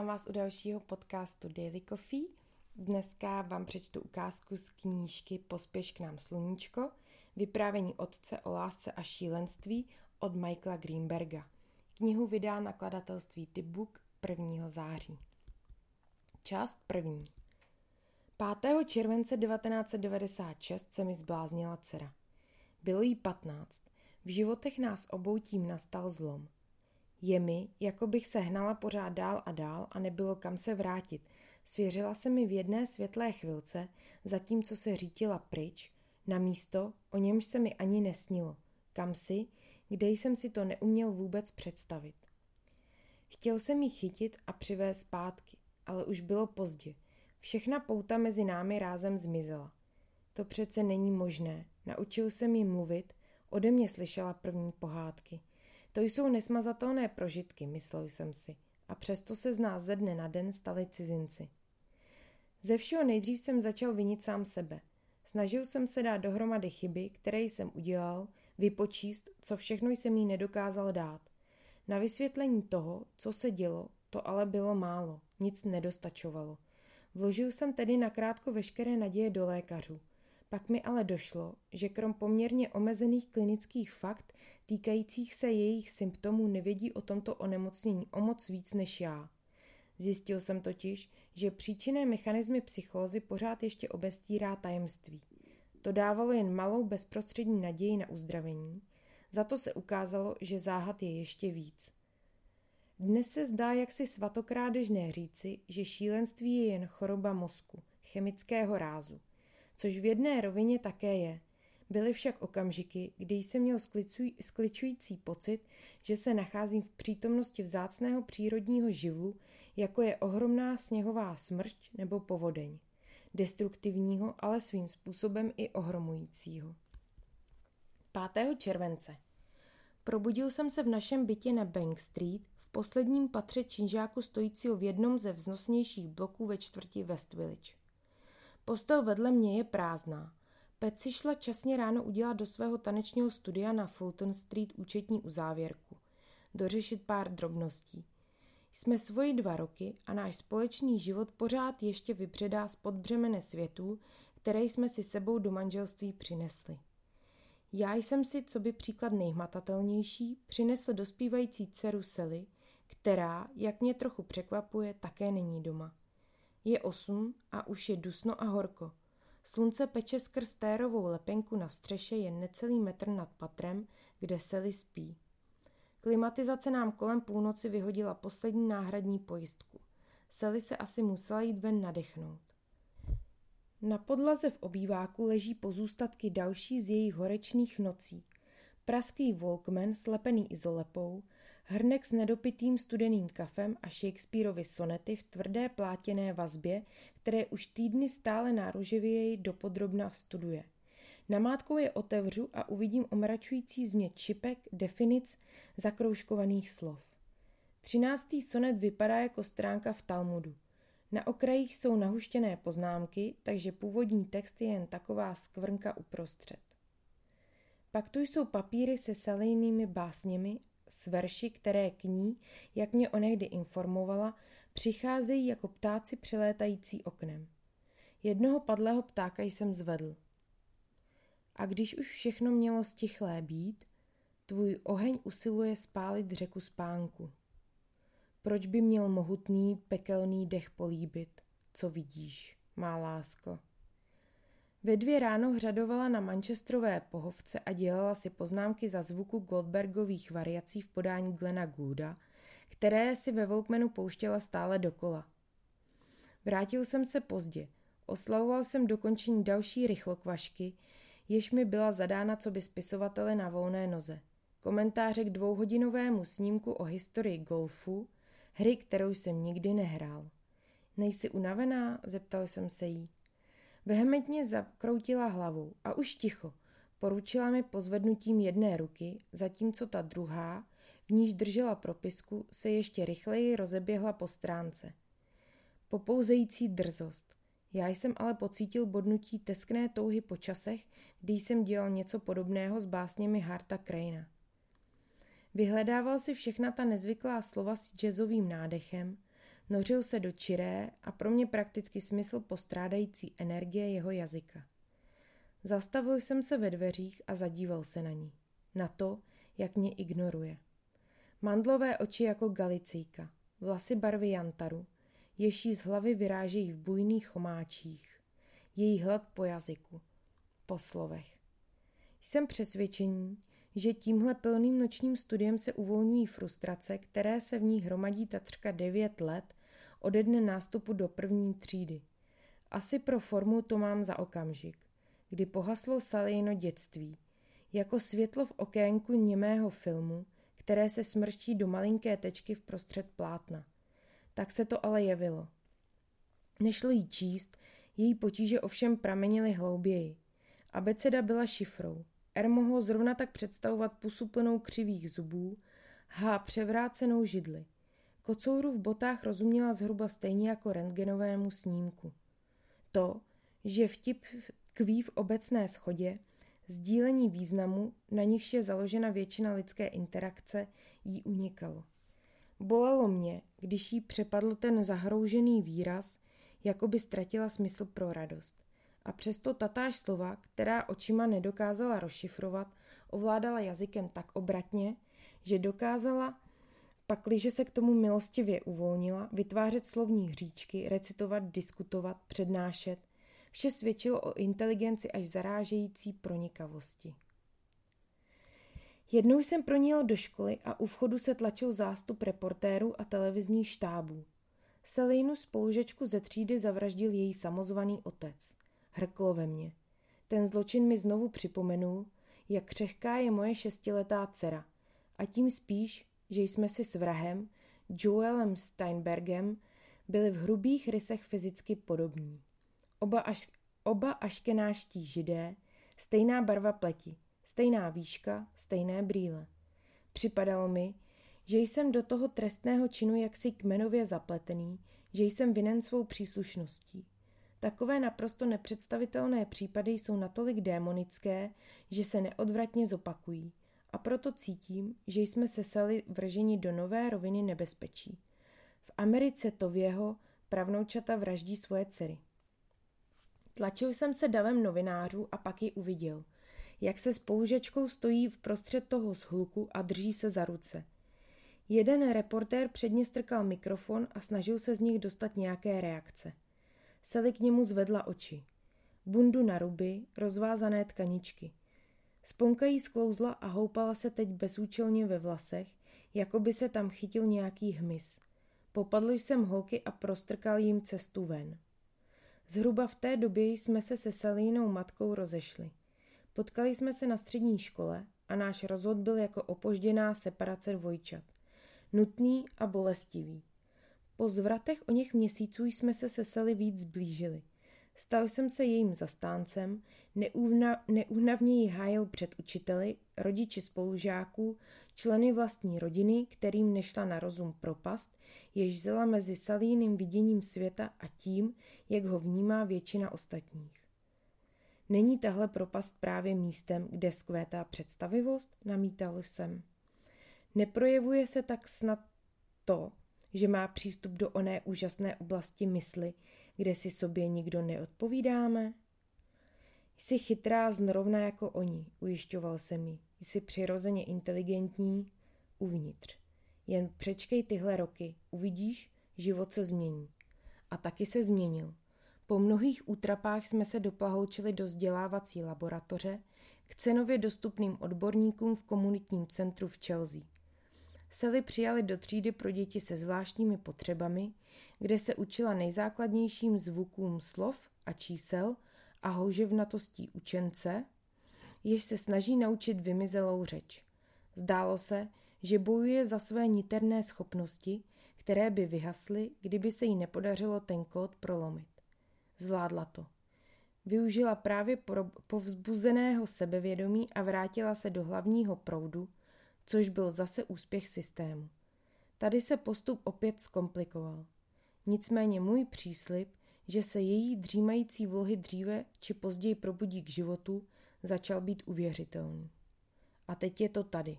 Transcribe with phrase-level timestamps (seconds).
[0.00, 2.22] vítám vás u dalšího podcastu Daily Coffee.
[2.76, 6.90] Dneska vám přečtu ukázku z knížky Pospěš k nám sluníčko,
[7.36, 9.86] vyprávění otce o lásce a šílenství
[10.18, 11.46] od Michaela Greenberga.
[11.94, 14.68] Knihu vydá nakladatelství Book 1.
[14.68, 15.18] září.
[16.42, 17.24] Část první.
[18.60, 18.84] 5.
[18.86, 22.12] července 1996 se mi zbláznila dcera.
[22.82, 23.82] Bylo jí 15.
[24.24, 26.48] V životech nás obou tím nastal zlom–
[27.22, 31.22] je mi, jako bych se hnala pořád dál a dál a nebylo kam se vrátit.
[31.64, 33.88] Svěřila se mi v jedné světlé chvilce,
[34.24, 35.92] zatímco se řítila pryč,
[36.26, 38.56] na místo, o němž se mi ani nesnilo.
[38.92, 39.46] Kam si,
[39.88, 42.14] kde jsem si to neuměl vůbec představit.
[43.28, 46.94] Chtěl jsem jí chytit a přivést zpátky, ale už bylo pozdě.
[47.40, 49.72] Všechna pouta mezi námi rázem zmizela.
[50.32, 51.66] To přece není možné.
[51.86, 53.12] Naučil jsem jí mluvit,
[53.50, 55.40] ode mě slyšela první pohádky.
[55.92, 58.56] To jsou nesmazatelné prožitky, myslel jsem si,
[58.88, 61.48] a přesto se z nás ze dne na den stali cizinci.
[62.62, 64.80] Ze všeho nejdřív jsem začal vinit sám sebe.
[65.24, 70.92] Snažil jsem se dát dohromady chyby, které jsem udělal, vypočíst, co všechno jsem jí nedokázal
[70.92, 71.20] dát.
[71.88, 76.58] Na vysvětlení toho, co se dělo, to ale bylo málo, nic nedostačovalo.
[77.14, 80.00] Vložil jsem tedy nakrátko veškeré naděje do lékařů.
[80.50, 84.32] Pak mi ale došlo, že krom poměrně omezených klinických fakt
[84.66, 89.30] týkajících se jejich symptomů nevědí o tomto onemocnění o moc víc než já.
[89.98, 95.20] Zjistil jsem totiž, že příčinné mechanismy psychózy pořád ještě obestírá tajemství.
[95.82, 98.82] To dávalo jen malou bezprostřední naději na uzdravení,
[99.32, 101.92] za to se ukázalo, že záhad je ještě víc.
[102.98, 109.20] Dnes se zdá jaksi svatokrádežné říci, že šílenství je jen choroba mozku, chemického rázu
[109.80, 111.40] což v jedné rovině také je.
[111.90, 113.78] Byly však okamžiky, kdy jsem měl
[114.40, 115.60] skličující pocit,
[116.02, 119.36] že se nacházím v přítomnosti vzácného přírodního živlu,
[119.76, 122.78] jako je ohromná sněhová smršť nebo povodeň.
[123.34, 126.74] Destruktivního, ale svým způsobem i ohromujícího.
[128.32, 128.56] 5.
[128.58, 129.16] července.
[130.04, 134.82] Probudil jsem se v našem bytě na Bank Street, v posledním patře činžáku stojícího v
[134.82, 137.79] jednom ze vznosnějších bloků ve čtvrti West Village.
[138.64, 140.34] Postel vedle mě je prázdná.
[140.78, 145.96] Pet si šla časně ráno udělat do svého tanečního studia na Fulton Street účetní uzávěrku.
[146.54, 148.04] Dořešit pár drobností.
[148.72, 153.98] Jsme svoji dva roky a náš společný život pořád ještě vypředá spod břemene světů,
[154.34, 156.78] které jsme si sebou do manželství přinesli.
[157.72, 162.46] Já jsem si, co by příklad nejhmatatelnější, přinesl dospívající dceru Sely,
[162.86, 165.94] která, jak mě trochu překvapuje, také není doma.
[166.64, 168.92] Je osm a už je dusno a horko.
[169.44, 173.86] Slunce peče skrz térovou lepenku na střeše jen necelý metr nad patrem,
[174.20, 175.16] kde Sely spí.
[176.00, 179.80] Klimatizace nám kolem půlnoci vyhodila poslední náhradní pojistku.
[180.28, 182.40] Sely se asi musela jít ven nadechnout.
[183.82, 188.24] Na podlaze v obýváku leží pozůstatky další z jejich horečných nocí.
[188.84, 191.22] Praský Walkman slepený izolepou,
[191.72, 196.82] Hrnek s nedopitým studeným kafem a Shakespeareovy sonety v tvrdé plátěné vazbě,
[197.22, 200.64] které už týdny stále náruživěji dopodrobna studuje.
[201.28, 205.38] Namátkou je otevřu a uvidím omračující změť šipek, definic,
[205.76, 206.98] zakroužkovaných slov.
[207.80, 210.54] Třináctý sonet vypadá jako stránka v Talmudu.
[211.12, 216.60] Na okrajích jsou nahuštěné poznámky, takže původní text je jen taková skvrnka uprostřed.
[217.90, 220.60] Pak tu jsou papíry se salejnými básněmi
[220.90, 222.36] s verši, které k ní,
[222.74, 224.36] jak mě onehdy informovala,
[224.72, 227.48] přicházejí jako ptáci přilétající oknem.
[228.22, 230.16] Jednoho padlého ptáka jsem zvedl.
[231.56, 233.84] A když už všechno mělo stichlé být,
[234.46, 237.32] tvůj oheň usiluje spálit řeku spánku.
[238.42, 241.40] Proč by měl mohutný, pekelný dech políbit,
[241.72, 243.58] co vidíš, má lásko?
[244.82, 250.80] Ve dvě ráno hřadovala na manchesterové pohovce a dělala si poznámky za zvuku Goldbergových variací
[250.80, 252.16] v podání Glena Gooda,
[252.68, 255.26] které si ve Volkmanu pouštěla stále dokola.
[256.44, 257.68] Vrátil jsem se pozdě.
[258.06, 260.72] Oslavoval jsem dokončení další rychlokvašky,
[261.28, 264.20] jež mi byla zadána co by spisovatele na volné noze.
[264.60, 268.08] Komentáře k dvouhodinovému snímku o historii golfu,
[268.52, 270.28] hry, kterou jsem nikdy nehrál.
[270.96, 272.00] Nejsi unavená?
[272.04, 273.08] zeptal jsem se jí.
[273.86, 276.52] Vehementně zakroutila hlavou a už ticho.
[276.98, 280.66] Poručila mi pozvednutím jedné ruky, zatímco ta druhá,
[281.04, 284.92] v níž držela propisku, se ještě rychleji rozeběhla po stránce.
[285.88, 287.34] Popouzející drzost.
[287.72, 290.84] Já jsem ale pocítil bodnutí teskné touhy po časech,
[291.20, 294.26] kdy jsem dělal něco podobného s básněmi Harta Crana.
[295.54, 299.16] Vyhledával si všechna ta nezvyklá slova s jazzovým nádechem,
[299.70, 304.64] Nořil se do čiré a pro mě prakticky smysl postrádající energie jeho jazyka.
[305.64, 308.32] Zastavil jsem se ve dveřích a zadíval se na ní.
[308.74, 309.18] Na to,
[309.58, 310.56] jak mě ignoruje.
[311.42, 313.30] Mandlové oči jako galicejka,
[313.60, 314.86] vlasy barvy jantaru,
[315.38, 318.20] ješí z hlavy vyrážejí v bujných chomáčích.
[318.76, 320.00] Její hlad po jazyku,
[320.66, 321.38] po slovech.
[322.20, 323.38] Jsem přesvědčení,
[323.76, 329.20] že tímhle plným nočním studiem se uvolňují frustrace, které se v ní hromadí takřka devět
[329.20, 329.54] let
[330.00, 332.02] ode dne nástupu do první třídy.
[332.70, 334.78] Asi pro formu to mám za okamžik,
[335.30, 337.18] kdy pohaslo Salino dětství,
[337.72, 340.26] jako světlo v okénku němého filmu,
[340.56, 343.64] které se smrští do malinké tečky v prostřed plátna.
[344.34, 345.48] Tak se to ale jevilo.
[346.60, 347.56] Nešlo jí číst,
[347.96, 350.16] její potíže ovšem pramenily hlouběji.
[350.72, 352.04] Abeceda byla šifrou.
[352.34, 355.58] R mohlo zrovna tak představovat pusu plnou křivých zubů,
[356.08, 357.66] H převrácenou židli.
[358.30, 362.12] Kocouru v botách rozuměla zhruba stejně jako rentgenovému snímku.
[362.92, 363.20] To,
[363.64, 364.24] že vtip
[364.74, 366.18] kví v obecné schodě,
[366.68, 370.66] sdílení významu, na nichž je založena většina lidské interakce,
[371.04, 371.84] jí unikalo.
[372.60, 376.18] Bolelo mě, když jí přepadl ten zahroužený výraz,
[376.64, 378.64] jako by ztratila smysl pro radost.
[379.04, 382.74] A přesto tatáž slova, která očima nedokázala rozšifrovat,
[383.08, 384.96] ovládala jazykem tak obratně,
[385.42, 386.38] že dokázala,
[387.10, 392.98] pakliže se k tomu milostivě uvolnila, vytvářet slovní hříčky, recitovat, diskutovat, přednášet.
[393.50, 397.14] Vše svědčilo o inteligenci až zarážející pronikavosti.
[399.12, 404.24] Jednou jsem proníl do školy a u vchodu se tlačil zástup reportérů a televizních štábů.
[404.84, 408.54] Selinu spolužečku ze třídy zavraždil její samozvaný otec.
[408.90, 409.72] Hrklo ve mně.
[410.28, 412.06] Ten zločin mi znovu připomenul,
[412.48, 414.64] jak křehká je moje šestiletá dcera.
[415.18, 417.48] A tím spíš, že jsme si s vrahem,
[417.88, 419.56] Joelem Steinbergem,
[420.08, 422.40] byli v hrubých rysech fyzicky podobní.
[422.98, 423.48] Oba, až,
[423.84, 425.54] oba aškenáští židé,
[425.96, 429.46] stejná barva pleti, stejná výška, stejné brýle.
[430.12, 430.94] Připadalo mi,
[431.44, 434.78] že jsem do toho trestného činu jaksi kmenově zapletený,
[435.12, 437.06] že jsem vinen svou příslušností.
[437.60, 441.50] Takové naprosto nepředstavitelné případy jsou natolik démonické,
[441.90, 443.52] že se neodvratně zopakují.
[443.92, 448.18] A proto cítím, že jsme se seli vrženi do nové roviny nebezpečí.
[448.82, 450.16] V Americe to věho
[450.48, 452.18] pravnoučata vraždí svoje dcery.
[453.54, 456.24] Tlačil jsem se davem novinářů a pak ji uviděl,
[456.80, 460.84] jak se spolužečkou stojí v prostřed toho zhluku a drží se za ruce–
[461.72, 466.32] Jeden reportér předně strkal mikrofon a snažil se z nich dostat nějaké reakce.
[467.02, 468.44] Sally k němu zvedla oči.
[469.06, 471.52] Bundu na ruby, rozvázané tkaničky.
[472.22, 475.68] Sponka jí sklouzla a houpala se teď bezúčelně ve vlasech,
[476.14, 478.18] jako by se tam chytil nějaký hmyz.
[478.72, 481.58] Popadl jsem holky a prostrkal jim cestu ven.
[482.48, 485.70] Zhruba v té době jsme se se Salínou matkou rozešli.
[486.32, 491.24] Potkali jsme se na střední škole a náš rozhod byl jako opožděná separace dvojčat–
[491.92, 493.42] nutný a bolestivý.
[494.16, 497.42] Po zvratech o něch měsíců jsme se se Sely víc zblížili.
[497.94, 499.82] Stal jsem se jejím zastáncem,
[500.14, 504.58] neúhna, neúhnavně ji hájil před učiteli, rodiči spolužáků,
[504.94, 508.18] členy vlastní rodiny, kterým nešla na rozum propast,
[508.54, 511.54] jež zela mezi salíným viděním světa a tím,
[511.88, 513.72] jak ho vnímá většina ostatních.
[514.88, 518.56] Není tahle propast právě místem, kde skvétá představivost?
[518.64, 519.62] Namítal jsem.
[520.54, 521.98] Neprojevuje se tak snad
[522.64, 522.92] to,
[523.34, 526.14] že má přístup do oné úžasné oblasti mysli,
[526.56, 528.72] kde si sobě nikdo neodpovídáme?
[529.96, 532.98] Jsi chytrá zrovna jako oni, ujišťoval se mi.
[533.20, 535.10] Jsi přirozeně inteligentní
[535.58, 536.18] uvnitř.
[536.66, 540.08] Jen přečkej tyhle roky, uvidíš, život se změní.
[540.70, 541.74] A taky se změnil.
[542.26, 546.18] Po mnohých útrapách jsme se doplahoučili do vzdělávací laboratoře
[546.66, 550.20] k cenově dostupným odborníkům v komunitním centru v Chelsea.
[551.10, 554.32] Sely přijali do třídy pro děti se zvláštními potřebami,
[554.78, 558.56] kde se učila nejzákladnějším zvukům slov a čísel
[559.02, 560.84] a houževnatostí učence,
[561.64, 563.84] jež se snaží naučit vymizelou řeč.
[564.34, 565.08] Zdálo se,
[565.42, 567.82] že bojuje za své niterné schopnosti,
[568.16, 571.68] které by vyhasly, kdyby se jí nepodařilo ten kód prolomit.
[572.38, 573.06] Zvládla to.
[573.86, 574.78] Využila právě
[575.26, 579.08] povzbuzeného sebevědomí a vrátila se do hlavního proudu,
[579.70, 581.48] což byl zase úspěch systému.
[582.18, 584.26] Tady se postup opět zkomplikoval.
[584.86, 586.28] Nicméně můj příslip,
[586.68, 590.66] že se její dřímající vlohy dříve či později probudí k životu,
[591.02, 592.50] začal být uvěřitelný.
[593.28, 594.18] A teď je to tady.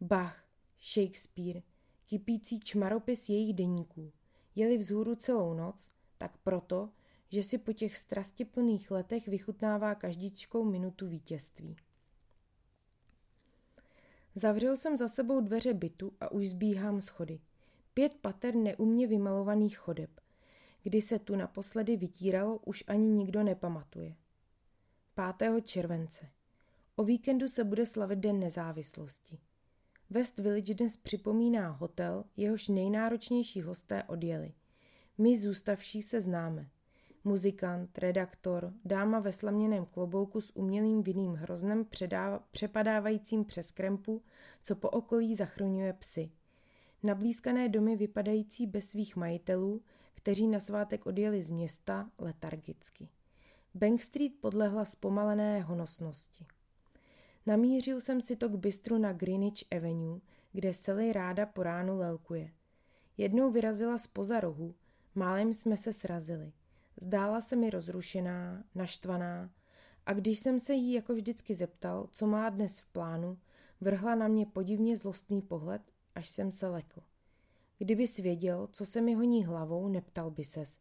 [0.00, 0.44] Bach,
[0.80, 1.62] Shakespeare,
[2.06, 4.12] kypící čmaropis jejich deníků.
[4.54, 6.90] jeli vzhůru celou noc, tak proto,
[7.28, 11.76] že si po těch strastiplných letech vychutnává každičkou minutu vítězství.
[14.34, 17.40] Zavřel jsem za sebou dveře bytu a už zbíhám schody.
[17.94, 20.10] Pět pater neumě vymalovaných chodeb.
[20.82, 24.16] Kdy se tu naposledy vytíralo, už ani nikdo nepamatuje.
[25.38, 25.64] 5.
[25.64, 26.28] července.
[26.96, 29.38] O víkendu se bude slavit Den nezávislosti.
[30.10, 34.52] West Village dnes připomíná hotel, jehož nejnáročnější hosté odjeli.
[35.18, 36.68] My zůstavší se známe.
[37.24, 41.86] Muzikant, redaktor, dáma ve slaměném klobouku s umělým vinným hroznem
[42.50, 44.22] přepadávajícím přes krempu,
[44.62, 46.30] co po okolí zachruňuje psy.
[47.02, 49.82] Nablízkané domy vypadající bez svých majitelů,
[50.14, 53.08] kteří na svátek odjeli z města letargicky.
[53.74, 56.46] Bank Street podlehla zpomalené honosnosti.
[57.46, 60.20] Namířil jsem si to k bistru na Greenwich Avenue,
[60.52, 62.50] kde celý ráda po ránu lelkuje.
[63.16, 64.74] Jednou vyrazila spoza rohu,
[65.14, 66.52] málem jsme se srazili.
[67.00, 69.50] Zdála se mi rozrušená, naštvaná
[70.06, 73.38] a když jsem se jí jako vždycky zeptal, co má dnes v plánu,
[73.80, 75.82] vrhla na mě podivně zlostný pohled,
[76.14, 77.00] až jsem se lekl.
[77.78, 80.78] Kdyby věděl, co se mi honí hlavou, neptal by ses.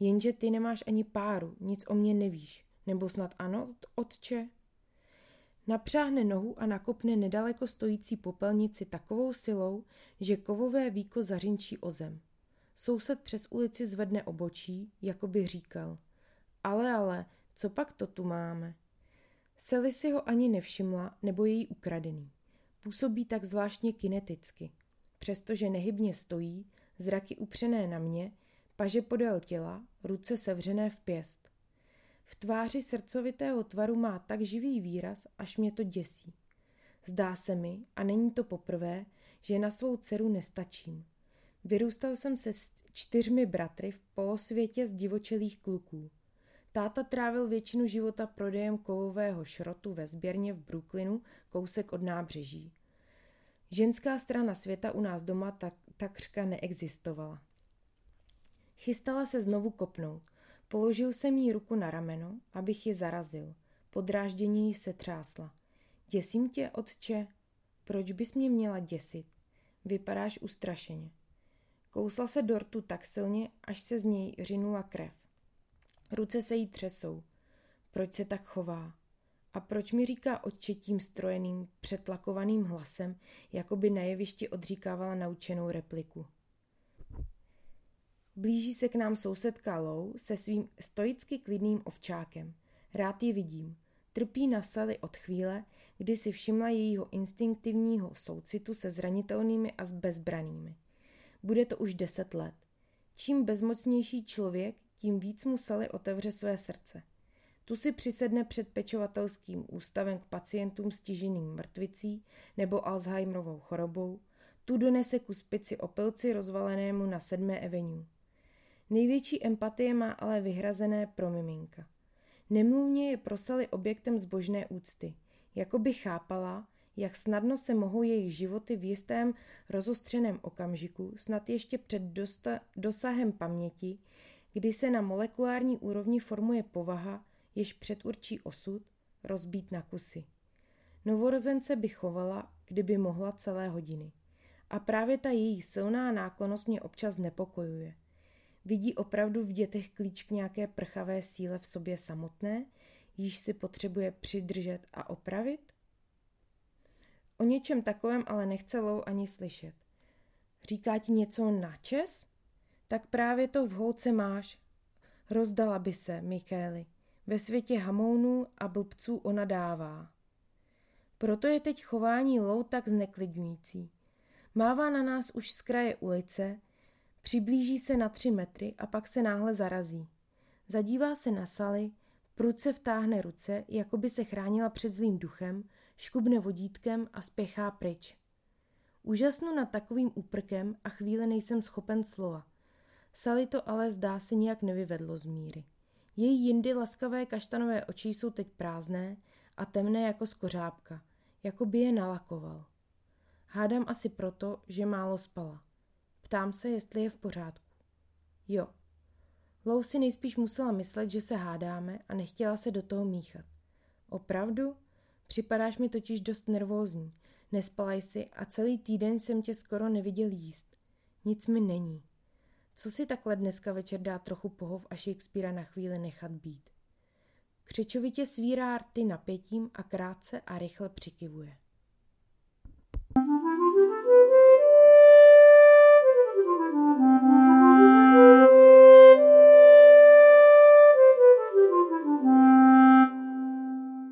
[0.00, 2.66] Jenže ty nemáš ani páru, nic o mě nevíš.
[2.86, 4.48] Nebo snad ano, otče?
[5.66, 9.84] Napřáhne nohu a nakopne nedaleko stojící popelnici takovou silou,
[10.20, 12.20] že kovové víko zařinčí o zem.
[12.74, 15.98] Soused přes ulici zvedne obočí, jako by říkal.
[16.64, 18.74] Ale, ale, co pak to tu máme?
[19.58, 22.30] Sely si ho ani nevšimla, nebo její ukradený.
[22.82, 24.72] Působí tak zvláštně kineticky.
[25.18, 26.66] Přestože nehybně stojí,
[26.98, 28.32] zraky upřené na mě,
[28.76, 31.48] paže podél těla, ruce sevřené v pěst.
[32.26, 36.34] V tváři srdcovitého tvaru má tak živý výraz, až mě to děsí.
[37.06, 39.06] Zdá se mi, a není to poprvé,
[39.40, 41.04] že na svou dceru nestačím.
[41.64, 46.10] Vyrůstal jsem se s čtyřmi bratry v polosvětě z divočelých kluků.
[46.72, 52.72] Táta trávil většinu života prodejem kovového šrotu ve sběrně v Brooklynu, kousek od nábřeží.
[53.70, 57.42] Ženská strana světa u nás doma tak, takřka neexistovala.
[58.78, 60.22] Chystala se znovu kopnout.
[60.68, 63.54] Položil jsem jí ruku na rameno, abych je zarazil.
[63.90, 65.54] Podráždění se třásla.
[66.08, 67.26] Děsím tě, otče?
[67.84, 69.26] Proč bys mě měla děsit?
[69.84, 71.10] Vypadáš ustrašeně.
[71.94, 75.12] Kousla se dortu tak silně, až se z něj řinula krev.
[76.12, 77.22] Ruce se jí třesou.
[77.90, 78.94] Proč se tak chová?
[79.52, 83.16] A proč mi říká otče tím strojeným, přetlakovaným hlasem,
[83.52, 86.26] jako by na jevišti odříkávala naučenou repliku?
[88.36, 92.54] Blíží se k nám sousedka Lou se svým stoicky klidným ovčákem.
[92.94, 93.76] Rád ji vidím.
[94.12, 95.64] Trpí na Sally od chvíle,
[95.98, 100.76] kdy si všimla jejího instinktivního soucitu se zranitelnými a bezbranými.
[101.44, 102.54] Bude to už deset let.
[103.16, 107.02] Čím bezmocnější člověk, tím víc mu Sally otevře své srdce.
[107.64, 112.24] Tu si přisedne před pečovatelským ústavem k pacientům s tíženým mrtvicí
[112.56, 114.20] nebo Alzheimerovou chorobou,
[114.64, 118.04] tu donese kus pici opilci rozvalenému na sedmé avenue.
[118.90, 121.86] Největší empatie má ale vyhrazené pro miminka.
[122.50, 125.14] Nemluvně je prosali objektem zbožné úcty.
[125.54, 129.34] Jako by chápala, jak snadno se mohou jejich životy v jistém
[129.68, 133.98] rozostřeném okamžiku, snad ještě před dosta, dosahem paměti,
[134.52, 137.24] kdy se na molekulární úrovni formuje povaha,
[137.54, 138.82] jež předurčí osud,
[139.24, 140.24] rozbít na kusy.
[141.04, 144.12] Novorozence by chovala, kdyby mohla celé hodiny.
[144.70, 147.94] A právě ta její silná náklonost mě občas nepokojuje.
[148.64, 152.66] Vidí opravdu v dětech klíč k nějaké prchavé síle v sobě samotné,
[153.16, 155.73] již si potřebuje přidržet a opravit?
[157.38, 159.74] O něčem takovém ale nechce Lou ani slyšet.
[160.68, 162.24] Říká ti něco na čes?
[162.88, 164.58] Tak právě to v holce máš.
[165.30, 166.86] Rozdala by se, Mikéli.
[167.26, 170.10] Ve světě hamounů a blbců ona dává.
[171.18, 173.90] Proto je teď chování Lou tak zneklidňující.
[174.54, 176.60] Mává na nás už z kraje ulice,
[177.22, 180.08] přiblíží se na tři metry a pak se náhle zarazí.
[180.68, 181.90] Zadívá se na Sally,
[182.34, 185.64] prudce vtáhne ruce, jako by se chránila před zlým duchem,
[185.96, 188.18] škubne vodítkem a spěchá pryč.
[189.02, 192.46] Úžasnu nad takovým úprkem a chvíle nejsem schopen slova.
[193.12, 195.64] Sally to ale zdá se nijak nevyvedlo z míry.
[196.16, 199.16] Její jindy laskavé kaštanové oči jsou teď prázdné
[199.56, 201.02] a temné jako skořápka,
[201.42, 202.64] jako by je nalakoval.
[203.46, 205.62] Hádám asi proto, že málo spala.
[206.20, 207.70] Ptám se, jestli je v pořádku.
[208.48, 208.68] Jo.
[209.66, 213.44] Lou si nejspíš musela myslet, že se hádáme a nechtěla se do toho míchat.
[214.08, 214.76] Opravdu?
[215.26, 217.12] Připadáš mi totiž dost nervózní.
[217.52, 220.76] Nespala jsi a celý týden jsem tě skoro neviděl jíst.
[221.24, 222.02] Nic mi není.
[222.76, 226.70] Co si takhle dneska večer dá trochu pohov a Shakespearea na chvíli nechat být?
[227.64, 231.56] Křečovitě svírá rty napětím a krátce a rychle přikivuje.